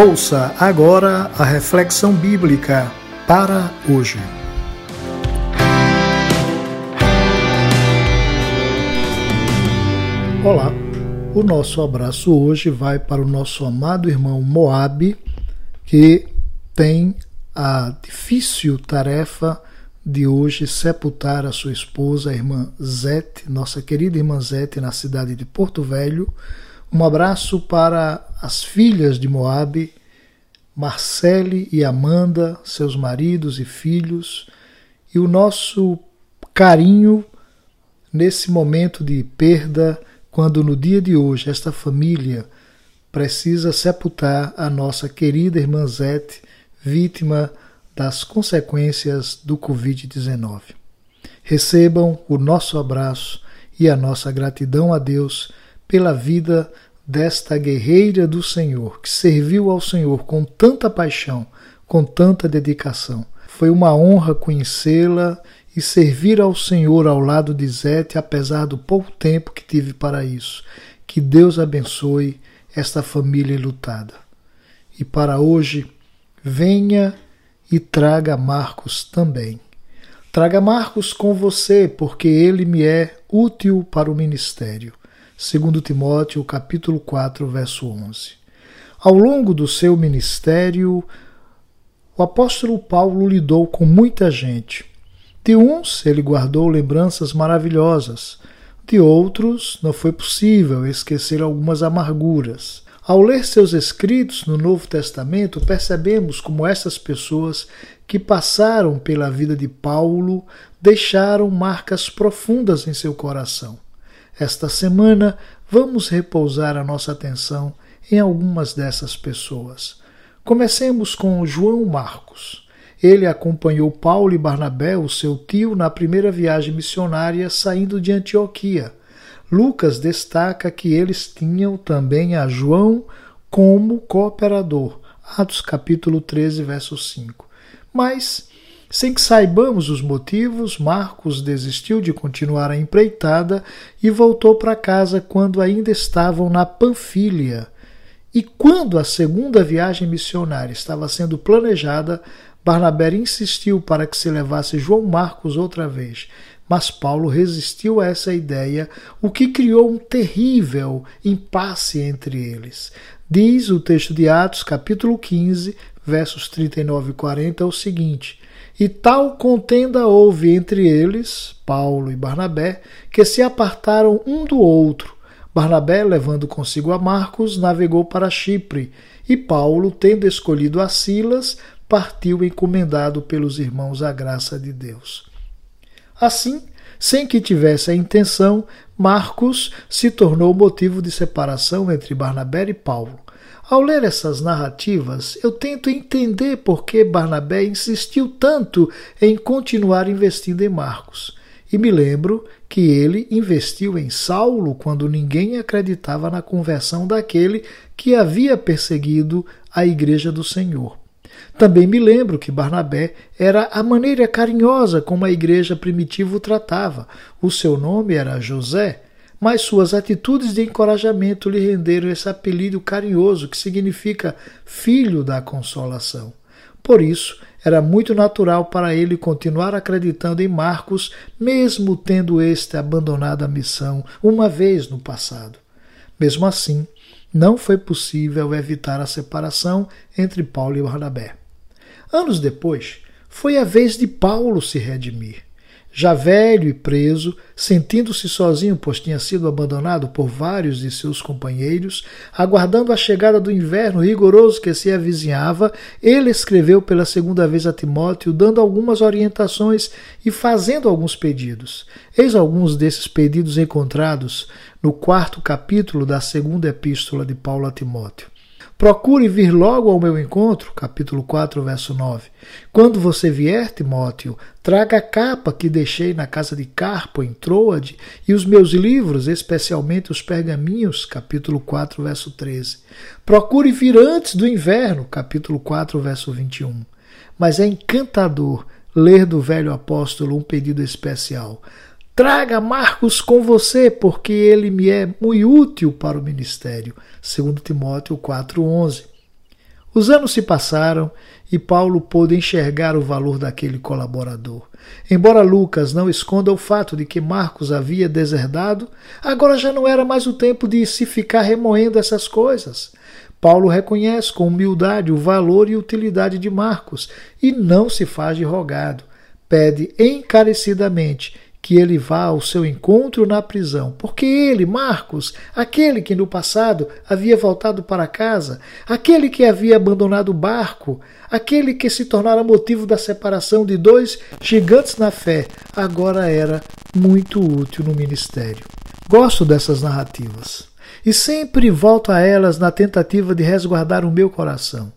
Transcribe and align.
Ouça 0.00 0.54
agora 0.60 1.28
a 1.36 1.44
reflexão 1.44 2.14
bíblica 2.14 2.88
para 3.26 3.68
hoje. 3.90 4.16
Olá, 10.44 10.70
o 11.34 11.42
nosso 11.42 11.82
abraço 11.82 12.32
hoje 12.32 12.70
vai 12.70 13.00
para 13.00 13.20
o 13.20 13.26
nosso 13.26 13.64
amado 13.64 14.08
irmão 14.08 14.40
Moabe, 14.40 15.16
que 15.84 16.28
tem 16.76 17.16
a 17.52 17.92
difícil 18.00 18.78
tarefa 18.78 19.60
de 20.06 20.28
hoje 20.28 20.68
sepultar 20.68 21.44
a 21.44 21.50
sua 21.50 21.72
esposa, 21.72 22.30
a 22.30 22.34
irmã 22.34 22.72
Zete, 22.80 23.50
nossa 23.50 23.82
querida 23.82 24.16
irmã 24.16 24.40
Zete, 24.40 24.80
na 24.80 24.92
cidade 24.92 25.34
de 25.34 25.44
Porto 25.44 25.82
Velho 25.82 26.32
um 26.90 27.04
abraço 27.04 27.60
para 27.60 28.24
as 28.40 28.62
filhas 28.62 29.18
de 29.18 29.28
Moabe, 29.28 29.92
Marcele 30.74 31.68
e 31.72 31.84
Amanda, 31.84 32.58
seus 32.64 32.94
maridos 32.94 33.58
e 33.58 33.64
filhos, 33.64 34.46
e 35.12 35.18
o 35.18 35.26
nosso 35.26 35.98
carinho 36.54 37.24
nesse 38.12 38.50
momento 38.50 39.02
de 39.04 39.24
perda, 39.36 40.00
quando 40.30 40.62
no 40.62 40.76
dia 40.76 41.02
de 41.02 41.16
hoje 41.16 41.50
esta 41.50 41.72
família 41.72 42.46
precisa 43.10 43.72
sepultar 43.72 44.54
a 44.56 44.70
nossa 44.70 45.08
querida 45.08 45.58
irmã 45.58 45.86
Zete, 45.86 46.42
vítima 46.80 47.50
das 47.96 48.22
consequências 48.22 49.40
do 49.42 49.58
Covid-19. 49.58 50.60
Recebam 51.42 52.20
o 52.28 52.38
nosso 52.38 52.78
abraço 52.78 53.42
e 53.80 53.88
a 53.88 53.96
nossa 53.96 54.30
gratidão 54.30 54.92
a 54.92 54.98
Deus 54.98 55.50
pela 55.88 56.12
vida 56.12 56.70
desta 57.08 57.56
guerreira 57.56 58.28
do 58.28 58.42
Senhor, 58.42 59.00
que 59.00 59.08
serviu 59.08 59.70
ao 59.70 59.80
Senhor 59.80 60.24
com 60.24 60.44
tanta 60.44 60.90
paixão, 60.90 61.46
com 61.86 62.04
tanta 62.04 62.46
dedicação. 62.46 63.24
Foi 63.46 63.70
uma 63.70 63.94
honra 63.94 64.34
conhecê-la 64.34 65.40
e 65.74 65.80
servir 65.80 66.38
ao 66.38 66.54
Senhor 66.54 67.06
ao 67.06 67.18
lado 67.18 67.54
de 67.54 67.66
Zete, 67.66 68.18
apesar 68.18 68.66
do 68.66 68.76
pouco 68.76 69.10
tempo 69.10 69.52
que 69.52 69.64
tive 69.64 69.94
para 69.94 70.22
isso. 70.22 70.62
Que 71.06 71.18
Deus 71.18 71.58
abençoe 71.58 72.38
esta 72.76 73.02
família 73.02 73.58
lutada. 73.58 74.12
E 75.00 75.02
para 75.02 75.40
hoje, 75.40 75.90
venha 76.44 77.14
e 77.72 77.80
traga 77.80 78.36
Marcos 78.36 79.02
também. 79.02 79.58
Traga 80.30 80.60
Marcos 80.60 81.14
com 81.14 81.32
você, 81.32 81.88
porque 81.88 82.28
ele 82.28 82.66
me 82.66 82.82
é 82.82 83.16
útil 83.30 83.82
para 83.90 84.10
o 84.10 84.14
ministério 84.14 84.97
segundo 85.40 85.80
Timóteo, 85.80 86.42
capítulo 86.42 86.98
4, 86.98 87.46
verso 87.46 87.88
11. 87.88 88.32
Ao 88.98 89.14
longo 89.14 89.54
do 89.54 89.68
seu 89.68 89.96
ministério, 89.96 91.04
o 92.16 92.22
apóstolo 92.24 92.76
Paulo 92.76 93.28
lidou 93.28 93.64
com 93.68 93.86
muita 93.86 94.32
gente. 94.32 94.84
De 95.44 95.54
uns 95.54 96.04
ele 96.04 96.20
guardou 96.20 96.66
lembranças 96.66 97.32
maravilhosas, 97.32 98.40
de 98.84 98.98
outros 98.98 99.78
não 99.80 99.92
foi 99.92 100.10
possível 100.10 100.84
esquecer 100.84 101.40
algumas 101.40 101.84
amarguras. 101.84 102.82
Ao 103.06 103.22
ler 103.22 103.46
seus 103.46 103.72
escritos 103.72 104.44
no 104.44 104.58
Novo 104.58 104.88
Testamento, 104.88 105.60
percebemos 105.60 106.40
como 106.40 106.66
essas 106.66 106.98
pessoas 106.98 107.68
que 108.08 108.18
passaram 108.18 108.98
pela 108.98 109.30
vida 109.30 109.54
de 109.54 109.68
Paulo 109.68 110.44
deixaram 110.82 111.48
marcas 111.48 112.10
profundas 112.10 112.88
em 112.88 112.92
seu 112.92 113.14
coração. 113.14 113.78
Esta 114.38 114.68
semana 114.68 115.36
vamos 115.68 116.08
repousar 116.08 116.76
a 116.76 116.84
nossa 116.84 117.10
atenção 117.10 117.74
em 118.10 118.20
algumas 118.20 118.72
dessas 118.72 119.16
pessoas. 119.16 120.00
Comecemos 120.44 121.16
com 121.16 121.44
João 121.44 121.84
Marcos. 121.84 122.68
Ele 123.02 123.26
acompanhou 123.26 123.90
Paulo 123.90 124.32
e 124.32 124.38
Barnabé, 124.38 124.96
o 124.96 125.08
seu 125.08 125.36
tio, 125.36 125.74
na 125.74 125.90
primeira 125.90 126.30
viagem 126.30 126.72
missionária 126.72 127.50
saindo 127.50 128.00
de 128.00 128.12
Antioquia. 128.12 128.92
Lucas 129.50 129.98
destaca 129.98 130.70
que 130.70 130.92
eles 130.94 131.26
tinham 131.26 131.76
também 131.76 132.36
a 132.36 132.46
João 132.46 133.04
como 133.50 134.00
cooperador. 134.02 135.00
Atos 135.36 135.60
capítulo 135.60 136.20
13, 136.20 136.62
verso 136.62 136.96
5. 136.96 137.48
Mas 137.92 138.48
sem 138.90 139.12
que 139.12 139.20
saibamos 139.20 139.90
os 139.90 140.00
motivos, 140.00 140.78
Marcos 140.78 141.42
desistiu 141.42 142.00
de 142.00 142.12
continuar 142.12 142.70
a 142.70 142.76
empreitada 142.76 143.62
e 144.02 144.08
voltou 144.08 144.54
para 144.54 144.74
casa 144.74 145.20
quando 145.20 145.60
ainda 145.60 145.90
estavam 145.90 146.48
na 146.48 146.64
Panfilha. 146.64 147.68
E 148.32 148.42
quando 148.42 148.98
a 148.98 149.04
segunda 149.04 149.62
viagem 149.62 150.08
missionária 150.08 150.72
estava 150.72 151.08
sendo 151.08 151.36
planejada, 151.36 152.22
Barnabé 152.64 153.14
insistiu 153.14 153.80
para 153.80 154.06
que 154.06 154.16
se 154.16 154.30
levasse 154.30 154.78
João 154.78 155.02
Marcos 155.02 155.56
outra 155.56 155.88
vez, 155.88 156.28
mas 156.68 156.90
Paulo 156.90 157.28
resistiu 157.28 158.00
a 158.00 158.06
essa 158.06 158.32
ideia, 158.32 158.88
o 159.22 159.30
que 159.30 159.48
criou 159.48 159.90
um 159.90 159.98
terrível 159.98 161.04
impasse 161.24 162.00
entre 162.00 162.42
eles. 162.42 162.92
Diz 163.30 163.70
o 163.70 163.80
texto 163.80 164.12
de 164.12 164.28
Atos, 164.28 164.62
capítulo 164.62 165.18
15, 165.18 165.76
versos 166.04 166.48
39 166.48 167.10
e 167.10 167.14
40, 167.14 167.66
o 167.66 167.72
seguinte: 167.72 168.38
e 168.78 168.88
tal 168.88 169.36
contenda 169.36 170.06
houve 170.06 170.54
entre 170.54 170.86
eles, 170.86 171.56
Paulo 171.66 172.12
e 172.12 172.16
Barnabé, 172.16 172.80
que 173.10 173.24
se 173.24 173.42
apartaram 173.42 174.20
um 174.24 174.44
do 174.44 174.58
outro. 174.58 175.16
Barnabé, 175.52 176.04
levando 176.04 176.46
consigo 176.46 176.92
a 176.92 176.98
Marcos, 176.98 177.58
navegou 177.58 178.04
para 178.04 178.30
Chipre, 178.30 178.92
e 179.28 179.36
Paulo, 179.36 179.90
tendo 179.90 180.26
escolhido 180.26 180.80
a 180.80 180.88
Silas, 180.88 181.58
partiu 181.88 182.44
encomendado 182.44 183.20
pelos 183.20 183.58
irmãos 183.58 184.02
à 184.02 184.12
graça 184.12 184.58
de 184.58 184.72
Deus. 184.72 185.28
Assim, 186.20 186.62
sem 186.98 187.26
que 187.26 187.40
tivesse 187.40 187.90
a 187.90 187.94
intenção, 187.94 188.64
Marcos 188.96 189.72
se 189.88 190.10
tornou 190.10 190.52
motivo 190.52 191.00
de 191.00 191.10
separação 191.10 191.90
entre 191.90 192.14
Barnabé 192.14 192.68
e 192.68 192.74
Paulo. 192.74 193.18
Ao 193.70 193.82
ler 193.82 194.02
essas 194.02 194.40
narrativas, 194.40 195.38
eu 195.42 195.52
tento 195.52 195.90
entender 195.90 196.56
por 196.56 196.84
que 196.84 197.04
Barnabé 197.04 197.64
insistiu 197.64 198.28
tanto 198.28 198.90
em 199.20 199.36
continuar 199.36 200.08
investindo 200.08 200.62
em 200.62 200.68
Marcos. 200.68 201.36
E 201.70 201.76
me 201.76 201.90
lembro 201.90 202.46
que 202.66 202.80
ele 202.80 203.28
investiu 203.30 203.98
em 203.98 204.08
Saulo 204.08 204.74
quando 204.74 205.08
ninguém 205.08 205.58
acreditava 205.58 206.30
na 206.30 206.40
conversão 206.40 207.06
daquele 207.06 207.62
que 207.94 208.14
havia 208.14 208.56
perseguido 208.56 209.44
a 209.70 209.86
igreja 209.86 210.32
do 210.32 210.42
Senhor. 210.42 210.98
Também 211.56 211.86
me 211.86 211.98
lembro 211.98 212.38
que 212.38 212.52
Barnabé 212.52 213.14
era 213.38 213.68
a 213.72 213.82
maneira 213.82 214.28
carinhosa 214.28 215.00
como 215.00 215.24
a 215.24 215.30
igreja 215.30 215.74
primitiva 215.74 216.36
o 216.36 216.40
tratava. 216.40 217.08
O 217.40 217.50
seu 217.50 217.76
nome 217.76 218.14
era 218.14 218.40
José, 218.40 219.02
mas 219.40 219.62
suas 219.62 219.94
atitudes 219.94 220.54
de 220.54 220.62
encorajamento 220.62 221.48
lhe 221.48 221.60
renderam 221.60 222.10
esse 222.10 222.28
apelido 222.28 222.80
carinhoso 222.80 223.48
que 223.48 223.56
significa 223.56 224.34
filho 224.64 225.22
da 225.22 225.40
consolação. 225.40 226.32
Por 226.82 227.02
isso, 227.02 227.38
era 227.64 227.82
muito 227.82 228.14
natural 228.14 228.66
para 228.66 228.94
ele 228.94 229.16
continuar 229.16 229.74
acreditando 229.74 230.42
em 230.42 230.48
Marcos, 230.48 231.12
mesmo 231.38 231.96
tendo 231.96 232.40
este 232.40 232.76
abandonado 232.76 233.44
a 233.44 233.48
missão 233.48 234.04
uma 234.22 234.48
vez 234.48 234.88
no 234.88 234.98
passado. 234.98 235.58
Mesmo 236.18 236.46
assim, 236.46 236.86
não 237.32 237.56
foi 237.56 237.76
possível 237.76 238.54
evitar 238.54 239.00
a 239.00 239.06
separação 239.06 239.88
entre 240.16 240.42
Paulo 240.42 240.76
e 240.78 240.82
Barnabé. 240.82 241.36
Anos 242.12 242.40
depois, 242.40 243.02
foi 243.28 243.58
a 243.58 243.64
vez 243.64 243.96
de 243.96 244.06
Paulo 244.06 244.62
se 244.62 244.78
redimir. 244.78 245.47
Já 245.92 246.14
velho 246.14 246.68
e 246.68 246.74
preso, 246.74 247.36
sentindo-se 247.56 248.28
sozinho, 248.28 248.76
pois 248.76 249.00
tinha 249.00 249.18
sido 249.18 249.48
abandonado 249.48 250.08
por 250.08 250.28
vários 250.28 250.78
de 250.78 250.90
seus 250.90 251.20
companheiros, 251.20 252.04
aguardando 252.32 252.92
a 252.92 252.96
chegada 252.96 253.40
do 253.40 253.50
inverno 253.50 254.00
rigoroso 254.00 254.60
que 254.60 254.72
se 254.74 254.92
avizinhava, 254.92 255.72
ele 256.02 256.30
escreveu 256.30 256.80
pela 256.80 257.04
segunda 257.04 257.48
vez 257.48 257.66
a 257.66 257.72
Timóteo, 257.72 258.32
dando 258.32 258.60
algumas 258.60 259.00
orientações 259.00 259.90
e 260.24 260.30
fazendo 260.30 260.88
alguns 260.88 261.16
pedidos. 261.16 261.86
Eis 262.16 262.34
alguns 262.34 262.76
desses 262.76 263.08
pedidos 263.08 263.58
encontrados 263.58 264.46
no 264.82 264.92
quarto 264.92 265.40
capítulo 265.40 266.06
da 266.06 266.20
segunda 266.20 266.68
epístola 266.68 267.24
de 267.24 267.34
Paulo 267.34 267.66
a 267.66 267.72
Timóteo. 267.72 268.28
Procure 268.78 269.26
vir 269.26 269.50
logo 269.50 269.90
ao 269.90 269.98
meu 269.98 270.16
encontro, 270.16 270.72
capítulo 270.72 271.24
4, 271.24 271.60
verso 271.64 271.92
9. 271.92 272.28
Quando 272.72 273.00
você 273.00 273.28
vier, 273.28 273.72
Timóteo, 273.72 274.38
traga 274.62 274.98
a 274.98 275.02
capa 275.02 275.52
que 275.52 275.68
deixei 275.68 276.14
na 276.14 276.28
casa 276.28 276.54
de 276.54 276.64
Carpo, 276.64 277.20
em 277.20 277.32
Troade, 277.32 277.98
e 278.28 278.32
os 278.32 278.44
meus 278.44 278.70
livros, 278.70 279.26
especialmente 279.26 280.12
os 280.12 280.22
pergaminhos, 280.22 281.04
capítulo 281.04 281.58
4, 281.58 282.04
verso 282.04 282.30
13. 282.30 282.78
Procure 283.26 283.72
vir 283.72 283.98
antes 283.98 284.36
do 284.36 284.46
inverno, 284.46 285.04
capítulo 285.06 285.58
4, 285.58 286.00
verso 286.00 286.32
21. 286.32 286.86
Mas 287.36 287.58
é 287.58 287.66
encantador 287.66 288.64
ler 288.94 289.26
do 289.26 289.40
velho 289.40 289.72
apóstolo 289.72 290.36
um 290.36 290.40
pedido 290.40 290.84
especial. 290.84 291.60
Traga 292.18 292.60
Marcos 292.60 293.20
com 293.20 293.44
você, 293.44 293.88
porque 293.88 294.32
ele 294.32 294.72
me 294.72 294.88
é 294.88 295.08
muito 295.20 295.48
útil 295.48 295.92
para 295.92 296.18
o 296.18 296.22
ministério. 296.22 296.92
2 297.22 297.62
Timóteo 297.62 298.18
4:11. 298.18 299.04
Os 299.94 300.10
anos 300.10 300.32
se 300.32 300.42
passaram 300.42 301.12
e 301.52 301.60
Paulo 301.60 302.00
pôde 302.00 302.34
enxergar 302.34 302.96
o 302.96 303.00
valor 303.00 303.38
daquele 303.38 303.78
colaborador. 303.78 304.66
Embora 305.08 305.42
Lucas 305.42 305.94
não 305.94 306.10
esconda 306.10 306.50
o 306.50 306.56
fato 306.56 306.96
de 306.96 307.06
que 307.06 307.20
Marcos 307.20 307.70
havia 307.70 308.08
deserdado, 308.08 308.88
agora 309.22 309.56
já 309.56 309.72
não 309.72 309.86
era 309.86 310.04
mais 310.04 310.26
o 310.26 310.32
tempo 310.32 310.66
de 310.66 310.84
se 310.86 311.06
ficar 311.06 311.42
remoendo 311.42 312.00
essas 312.00 312.26
coisas. 312.26 312.90
Paulo 313.40 313.68
reconhece 313.68 314.32
com 314.32 314.48
humildade 314.48 315.12
o 315.12 315.16
valor 315.16 315.70
e 315.70 315.76
utilidade 315.76 316.36
de 316.36 316.50
Marcos 316.50 317.08
e 317.40 317.52
não 317.52 317.88
se 317.88 318.04
faz 318.04 318.36
de 318.36 318.42
rogado. 318.42 319.04
Pede 319.48 319.94
encarecidamente 319.96 321.47
que 321.68 321.76
ele 321.76 321.98
vá 321.98 322.22
ao 322.22 322.40
seu 322.40 322.64
encontro 322.64 323.26
na 323.26 323.42
prisão, 323.42 323.94
porque 323.98 324.24
ele, 324.24 324.64
Marcos, 324.64 325.34
aquele 325.54 326.00
que 326.00 326.14
no 326.14 326.26
passado 326.26 326.88
havia 327.06 327.36
voltado 327.36 327.82
para 327.82 328.06
casa, 328.06 328.58
aquele 328.86 329.28
que 329.28 329.44
havia 329.44 329.76
abandonado 329.76 330.30
o 330.30 330.32
barco, 330.32 330.98
aquele 331.30 331.74
que 331.74 331.90
se 331.90 332.06
tornara 332.06 332.42
motivo 332.42 332.86
da 332.86 332.96
separação 332.96 333.66
de 333.66 333.76
dois 333.76 334.18
gigantes 334.40 334.96
na 334.96 335.10
fé, 335.10 335.46
agora 335.76 336.30
era 336.30 336.62
muito 336.96 337.38
útil 337.38 337.84
no 337.84 337.94
ministério. 337.94 338.64
Gosto 339.06 339.44
dessas 339.44 339.82
narrativas 339.82 340.68
e 341.04 341.12
sempre 341.12 341.70
volto 341.70 342.10
a 342.10 342.20
elas 342.20 342.58
na 342.58 342.70
tentativa 342.70 343.34
de 343.34 343.42
resguardar 343.42 344.06
o 344.06 344.10
meu 344.10 344.30
coração. 344.30 344.90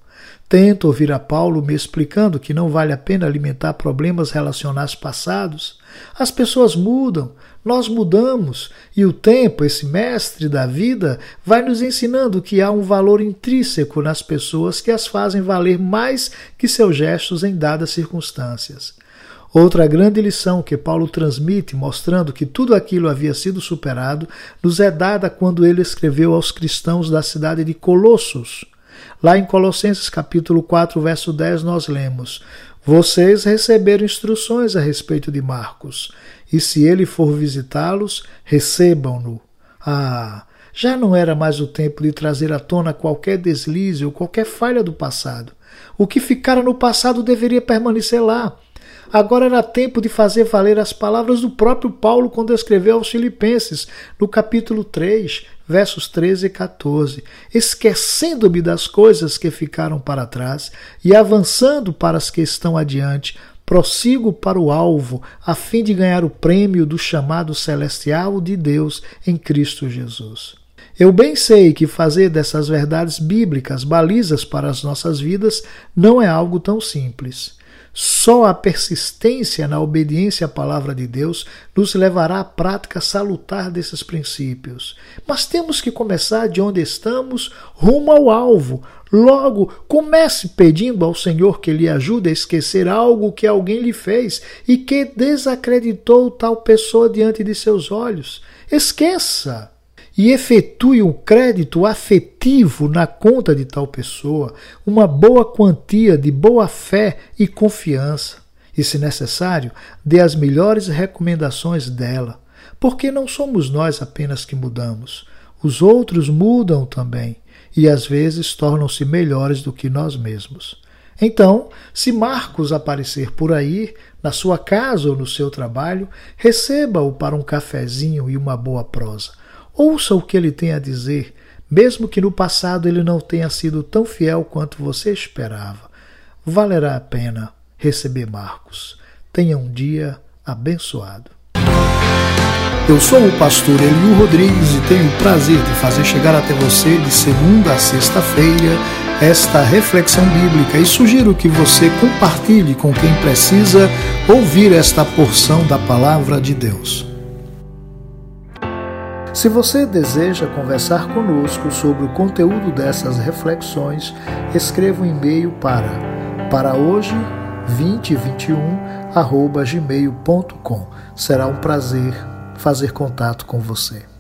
Tento 0.52 0.88
ouvir 0.88 1.14
a 1.14 1.18
Paulo 1.18 1.62
me 1.62 1.74
explicando 1.74 2.38
que 2.38 2.54
não 2.54 2.68
vale 2.68 2.92
a 2.92 2.98
pena 2.98 3.26
alimentar 3.26 3.74
problemas 3.76 4.32
relacionais 4.32 4.94
passados. 4.94 5.80
As 6.14 6.30
pessoas 6.30 6.76
mudam, 6.76 7.32
nós 7.64 7.88
mudamos, 7.88 8.70
e 8.94 9.06
o 9.06 9.14
tempo, 9.14 9.64
esse 9.64 9.86
mestre 9.86 10.50
da 10.50 10.66
vida, 10.66 11.18
vai 11.46 11.62
nos 11.62 11.82
ensinando 11.82 12.42
que 12.42 12.60
há 12.60 12.70
um 12.70 12.82
valor 12.82 13.22
intrínseco 13.22 14.02
nas 14.02 14.22
pessoas 14.22 14.82
que 14.82 14.92
as 14.92 15.08
fazem 15.08 15.42
valer 15.42 15.80
mais 15.80 16.32
que 16.58 16.68
seus 16.68 16.98
gestos 16.98 17.46
em 17.46 17.56
dadas 17.56 17.92
circunstâncias. 17.92 18.96
Outra 19.54 19.88
grande 19.88 20.22
lição 20.22 20.62
que 20.62 20.76
Paulo 20.76 21.08
transmite, 21.08 21.78
mostrando 21.78 22.34
que 22.34 22.46
tudo 22.46 22.76
aquilo 22.76 23.08
havia 23.08 23.34
sido 23.34 23.62
superado, 23.62 24.28
nos 24.62 24.82
é 24.82 24.92
dada 24.92 25.30
quando 25.30 25.66
ele 25.66 25.82
escreveu 25.82 26.34
aos 26.34 26.52
cristãos 26.52 27.10
da 27.10 27.22
cidade 27.22 27.64
de 27.64 27.74
Colossos. 27.74 28.66
Lá 29.22 29.38
em 29.38 29.46
Colossenses 29.46 30.10
capítulo 30.10 30.64
4, 30.64 31.00
verso 31.02 31.32
10, 31.32 31.64
nós 31.64 31.88
lemos: 31.88 32.44
Vocês 32.86 33.44
receberam 33.44 34.06
instruções 34.06 34.76
a 34.76 34.80
respeito 34.80 35.32
de 35.32 35.42
Marcos, 35.42 36.12
e 36.52 36.60
se 36.60 36.84
ele 36.84 37.06
for 37.06 37.34
visitá-los, 37.34 38.24
recebam-no. 38.44 39.40
Ah, 39.86 40.46
já 40.74 40.96
não 40.96 41.16
era 41.16 41.36
mais 41.36 41.60
o 41.60 41.68
tempo 41.68 42.04
de 42.04 42.12
trazer 42.12 42.52
à 42.54 42.60
tona 42.60 42.94
qualquer 42.94 43.38
deslize 43.38 44.06
ou 44.06 44.12
qualquer 44.12 44.46
falha 44.46 44.84
do 44.84 44.94
passado. 44.94 45.54
O 45.98 46.08
que 46.08 46.20
ficara 46.20 46.64
no 46.64 46.74
passado 46.74 47.24
deveria 47.24 47.62
permanecer 47.62 48.22
lá. 48.22 48.58
Agora 49.14 49.46
era 49.46 49.62
tempo 49.62 50.00
de 50.00 50.08
fazer 50.08 50.46
valer 50.46 50.80
as 50.80 50.94
palavras 50.94 51.42
do 51.42 51.50
próprio 51.50 51.92
Paulo 51.92 52.30
quando 52.30 52.54
escreveu 52.54 52.96
aos 52.96 53.10
Filipenses, 53.10 53.86
no 54.18 54.26
capítulo 54.26 54.86
3, 54.86 55.46
versos 55.68 56.08
13 56.08 56.46
e 56.46 56.50
14, 56.50 57.24
esquecendo-me 57.54 58.62
das 58.62 58.88
coisas 58.88 59.38
que 59.38 59.52
ficaram 59.52 60.00
para 60.00 60.26
trás 60.26 60.72
e 61.04 61.14
avançando 61.14 61.92
para 61.92 62.18
as 62.18 62.30
que 62.30 62.42
estão 62.42 62.78
adiante, 62.78 63.38
prossigo 63.66 64.32
para 64.32 64.60
o 64.60 64.72
alvo, 64.72 65.22
a 65.46 65.56
fim 65.56 65.84
de 65.84 65.94
ganhar 65.94 66.24
o 66.24 66.30
prêmio 66.30 66.86
do 66.86 66.98
chamado 66.98 67.54
celestial 67.54 68.40
de 68.40 68.56
Deus 68.56 69.04
em 69.28 69.36
Cristo 69.36 69.90
Jesus. 69.90 70.56
Eu 70.98 71.12
bem 71.12 71.36
sei 71.36 71.74
que 71.74 71.86
fazer 71.86 72.30
dessas 72.30 72.70
verdades 72.70 73.20
bíblicas 73.20 73.84
balizas 73.84 74.46
para 74.46 74.70
as 74.70 74.84
nossas 74.84 75.20
vidas 75.20 75.64
não 75.94 76.22
é 76.22 76.28
algo 76.28 76.62
tão 76.62 76.80
simples. 76.80 77.60
Só 77.94 78.46
a 78.46 78.54
persistência 78.54 79.68
na 79.68 79.82
obediência 79.82 80.46
à 80.46 80.50
palavra 80.50 80.96
de 80.96 81.06
Deus 81.06 81.46
nos 81.76 81.94
levará 81.94 82.40
à 82.40 82.44
prática 82.44 83.02
salutar 83.02 83.70
desses 83.70 84.02
princípios. 84.02 84.96
Mas 85.28 85.46
temos 85.46 85.82
que 85.82 85.92
começar 85.92 86.48
de 86.48 86.62
onde 86.62 86.82
estamos, 86.82 87.52
rumo 87.74 88.12
ao 88.12 88.30
alvo. 88.30 88.82
Logo, 89.12 89.74
comece 89.90 90.50
pedindo 90.50 91.04
ao 91.04 91.14
Senhor 91.14 91.60
que 91.60 91.74
lhe 91.74 91.90
ajude 91.90 92.30
a 92.30 92.34
esquecer 92.34 92.88
algo 92.88 93.34
que 93.34 93.46
alguém 93.46 93.82
lhe 93.82 93.92
fez 93.92 94.42
e 94.66 94.78
que 94.78 95.04
desacreditou 95.04 96.32
tal 96.32 96.58
pessoa 96.58 97.10
diante 97.10 97.44
de 97.44 97.54
seus 97.54 97.92
olhos. 97.92 98.42
Esqueça! 98.72 99.71
E 100.18 100.32
efetue 100.32 101.02
um 101.02 101.14
crédito 101.14 101.86
afetivo 101.86 102.88
na 102.88 103.08
conta 103.08 103.56
de 103.56 103.66
tal 103.66 103.88
pessoa, 103.88 104.54
uma 104.86 105.08
boa 105.08 105.46
quantia 105.46 106.18
de 106.18 106.32
boa 106.32 106.68
fé 106.68 107.18
e 107.40 107.48
confiança. 107.48 108.38
E, 108.78 108.84
se 108.84 108.98
necessário, 108.98 109.72
dê 110.04 110.20
as 110.20 110.34
melhores 110.34 110.88
recomendações 110.88 111.90
dela, 111.90 112.40
porque 112.80 113.12
não 113.12 113.28
somos 113.28 113.70
nós 113.70 114.02
apenas 114.02 114.46
que 114.46 114.56
mudamos. 114.56 115.26
Os 115.62 115.82
outros 115.82 116.30
mudam 116.30 116.86
também 116.86 117.38
e 117.76 117.88
às 117.88 118.06
vezes 118.06 118.54
tornam-se 118.54 119.06
melhores 119.06 119.62
do 119.62 119.72
que 119.72 119.90
nós 119.90 120.16
mesmos. 120.16 120.82
Então, 121.22 121.70
se 121.94 122.12
Marcos 122.12 122.74
aparecer 122.74 123.32
por 123.32 123.54
aí, 123.54 123.94
na 124.24 124.32
sua 124.32 124.58
casa 124.58 125.10
ou 125.10 125.16
no 125.16 125.28
seu 125.28 125.52
trabalho, 125.52 126.10
receba-o 126.36 127.14
para 127.14 127.36
um 127.36 127.44
cafezinho 127.44 128.30
e 128.30 128.36
uma 128.36 128.58
boa 128.58 128.84
prosa. 128.84 129.32
Ouça 129.74 130.14
o 130.16 130.22
que 130.22 130.36
ele 130.36 130.52
tem 130.52 130.74
a 130.74 130.80
dizer, 130.80 131.34
mesmo 131.70 132.08
que 132.08 132.22
no 132.22 132.32
passado 132.32 132.88
ele 132.88 133.04
não 133.04 133.20
tenha 133.20 133.50
sido 133.50 133.82
tão 133.84 134.06
fiel 134.06 134.44
quanto 134.44 134.84
você 134.84 135.12
esperava. 135.12 135.90
Valerá 136.46 136.96
a 136.96 137.00
pena 137.00 137.54
receber 137.78 138.30
Marcos. 138.30 139.00
Tenha 139.32 139.58
um 139.58 139.72
dia 139.72 140.20
abençoado. 140.46 141.32
Eu 142.90 143.00
sou 143.00 143.26
o 143.26 143.38
pastor 143.38 143.80
Eliu 143.80 144.16
Rodrigues 144.16 144.76
e 144.76 144.88
tenho 144.90 145.08
o 145.08 145.18
prazer 145.18 145.64
de 145.64 145.72
fazer 145.76 146.04
chegar 146.04 146.36
até 146.36 146.54
você 146.54 146.98
de 146.98 147.12
segunda 147.12 147.74
a 147.74 147.78
sexta-feira 147.78 148.78
esta 149.22 149.62
reflexão 149.62 150.26
bíblica 150.30 150.80
e 150.80 150.86
sugiro 150.86 151.36
que 151.36 151.48
você 151.48 151.92
compartilhe 152.02 152.74
com 152.74 152.92
quem 152.92 153.14
precisa 153.22 153.88
ouvir 154.28 154.74
esta 154.74 155.06
porção 155.06 155.64
da 155.68 155.78
palavra 155.78 156.42
de 156.42 156.56
Deus. 156.56 157.11
Se 159.34 159.48
você 159.48 159.86
deseja 159.86 160.46
conversar 160.46 161.08
conosco 161.14 161.72
sobre 161.72 162.04
o 162.04 162.14
conteúdo 162.14 162.70
dessas 162.72 163.18
reflexões, 163.18 164.14
escreva 164.54 165.04
um 165.04 165.06
e-mail 165.06 165.52
para 165.54 166.12
para 166.50 166.76
hoje 166.76 167.16
2021 167.78 168.78
gmail.com. 169.66 170.88
Será 171.16 171.48
um 171.48 171.56
prazer 171.56 172.14
fazer 172.58 172.92
contato 172.92 173.46
com 173.46 173.60
você. 173.60 174.11